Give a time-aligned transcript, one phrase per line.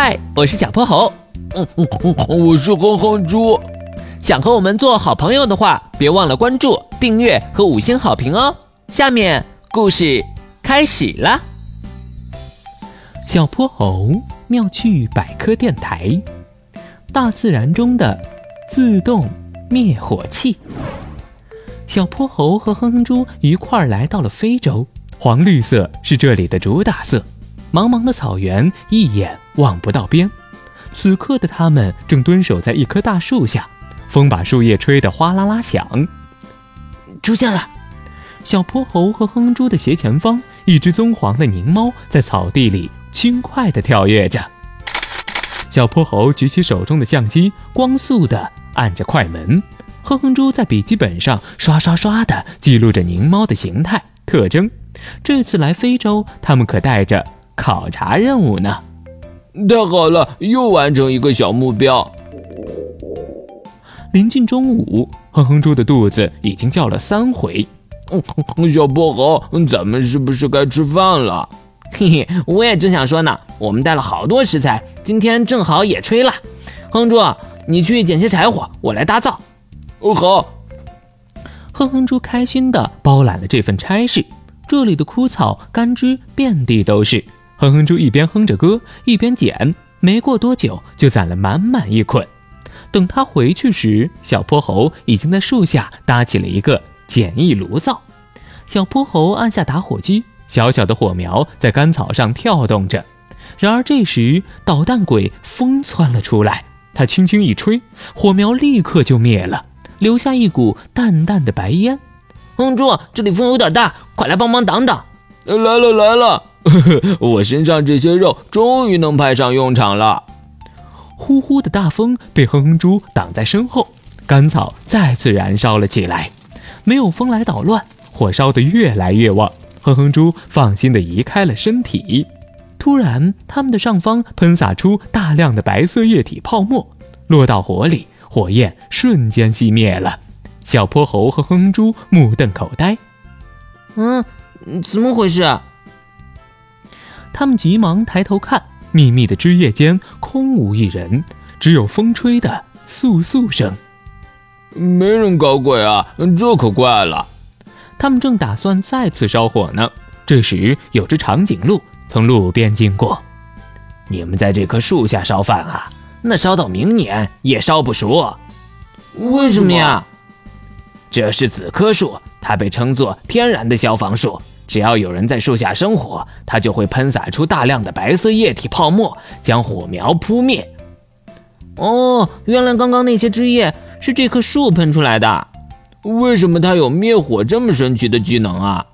[0.00, 1.12] 嗨，我是小泼猴。
[1.56, 3.58] 嗯嗯嗯，我是哼哼猪。
[4.22, 8.54] 想和我们做好朋友的话，别忘了关注、订阅和五星好评哦。
[8.92, 10.24] 下面故事
[10.62, 11.40] 开始了。
[13.26, 14.10] 小泼猴
[14.46, 16.22] 妙趣百科电台：
[17.12, 18.16] 大自然中的
[18.70, 19.28] 自动
[19.68, 20.56] 灭火器。
[21.88, 24.86] 小泼猴和哼哼猪一块儿来到了非洲，
[25.18, 27.20] 黄绿色是这里的主打色。
[27.72, 30.30] 茫茫的草原一眼望不到边，
[30.94, 33.68] 此刻的他们正蹲守在一棵大树下，
[34.08, 35.86] 风把树叶吹得哗啦啦响。
[37.22, 37.68] 出现了，
[38.42, 44.42] 小泼猴和哼猪的斜前方，一只棕黄的狞猫在草地里轻快地跳跃着。
[45.68, 49.62] 小泼猴举起手中的相机，光速地按着快门，
[50.02, 54.70] 哼哼猪在笔记本上刷刷刷地记录着狞猫的形态特征。
[55.22, 57.24] 这次来非洲，他们可带着。
[57.58, 58.78] 考察任务呢？
[59.68, 62.08] 太好了，又完成一个小目标。
[64.12, 67.66] 临近中午，哼哼猪的肚子已经叫了三回。
[68.72, 71.46] 小泼猴，咱们是不是该吃饭了？
[71.90, 73.36] 嘿嘿，我也正想说呢。
[73.58, 76.32] 我们带了好多食材，今天正好也吹了。
[76.90, 77.18] 哼猪，
[77.66, 79.38] 你去捡些柴火，我来搭灶。
[79.98, 80.48] 哦，好。
[81.72, 84.24] 哼哼猪开心地包揽了这份差事。
[84.68, 87.24] 这里的枯草、干枝遍地都是。
[87.58, 92.24] 哼哼猪一边哼着歌，一边捡，没过多久就攒了满满一捆。
[92.92, 98.00] 等他回去时，小泼猴已经在树下搭起了一个简易炉灶。
[98.66, 103.04] 小泼猴按下打火机，小小的火苗在干草上跳动着。
[103.58, 106.64] 然而这时，捣蛋鬼风窜了出来，
[106.94, 107.82] 他轻轻一吹，
[108.14, 109.66] 火苗立刻就灭了，
[109.98, 111.98] 留下一股淡淡的白烟。
[112.54, 115.04] 哼猪，这里风有点大，快来帮忙挡挡！
[115.44, 116.42] 来了来了。
[116.68, 120.22] 呵 呵我身上这些肉终于能派上用场了。
[121.16, 123.88] 呼呼的大风被哼哼猪挡在身后，
[124.26, 126.30] 干草再次燃烧了起来。
[126.84, 129.50] 没有风来捣乱，火烧得越来越旺。
[129.82, 132.26] 哼哼猪放心地移开了身体。
[132.78, 136.88] 突然，他们的上方喷洒出大量的白色液体泡沫，
[137.26, 140.20] 落到火里，火焰瞬间熄灭了。
[140.64, 142.96] 小泼猴和哼哼猪目瞪口呆。
[143.96, 144.24] 嗯，
[144.84, 145.58] 怎么回事？
[147.38, 148.60] 他们急忙抬头看，
[148.90, 151.22] 密密的枝叶间空无一人，
[151.60, 153.72] 只有风吹的簌簌声。
[154.74, 156.04] 没人搞鬼啊，
[156.36, 157.24] 这可怪了。
[157.96, 159.88] 他们正打算再次烧火呢，
[160.26, 163.22] 这时有只长颈鹿从路边经过。
[164.08, 165.88] 你们在这棵树下烧饭啊？
[166.22, 168.36] 那烧到明年也烧不熟。
[169.14, 170.04] 为什么呀？
[171.08, 174.42] 这是紫柯树，它被称作天然的消防树。
[174.68, 180.68] 只要有人在树下生火，它就会喷洒出大量的白色液体泡沫，将火苗扑灭。
[181.76, 185.48] 哦，原来刚刚那些枝叶是这棵树喷出来的。
[186.02, 188.86] 为什么它有灭火这么神奇的技能啊？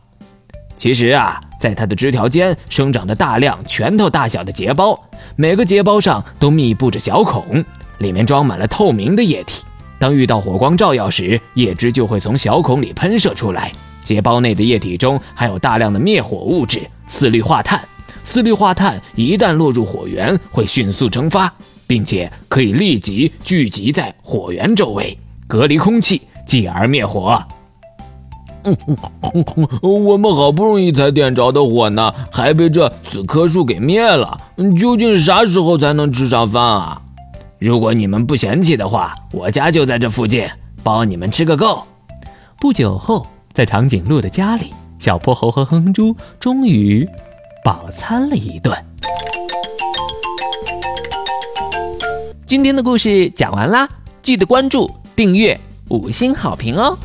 [0.76, 4.98] 其实啊，在它的枝条间生长着大量拳头大小的结包，
[5.36, 7.64] 每个结包上都密布着小孔，
[7.98, 9.64] 里面装满了透明的液体。
[9.98, 13.72] 当遇到火光照耀时，叶汁就会从小孔里喷射出来。
[14.04, 17.80] 结包内的液体中含有大量的灭火物质四氯化碳，
[18.22, 21.52] 四氯化碳一旦落入火源，会迅速蒸发，
[21.86, 27.42] 并且可以立即聚集在火源周围，隔离空气，继而灭火。
[29.82, 34.38] 我们好不容易才点着的火呢，还被这紫棵树给灭了。
[34.78, 37.02] 究竟啥时候才能吃上饭啊？
[37.58, 40.46] 如果你们不嫌弃的话，我家就在这附近，
[40.82, 41.82] 包你们吃个够。
[42.58, 43.26] 不久后。
[43.54, 47.08] 在长颈鹿的家里，小泼猴和哼哼猪终于
[47.64, 48.76] 饱餐了一顿。
[52.44, 53.88] 今天的故事讲完啦，
[54.24, 56.98] 记得关注、订阅、五星好评哦！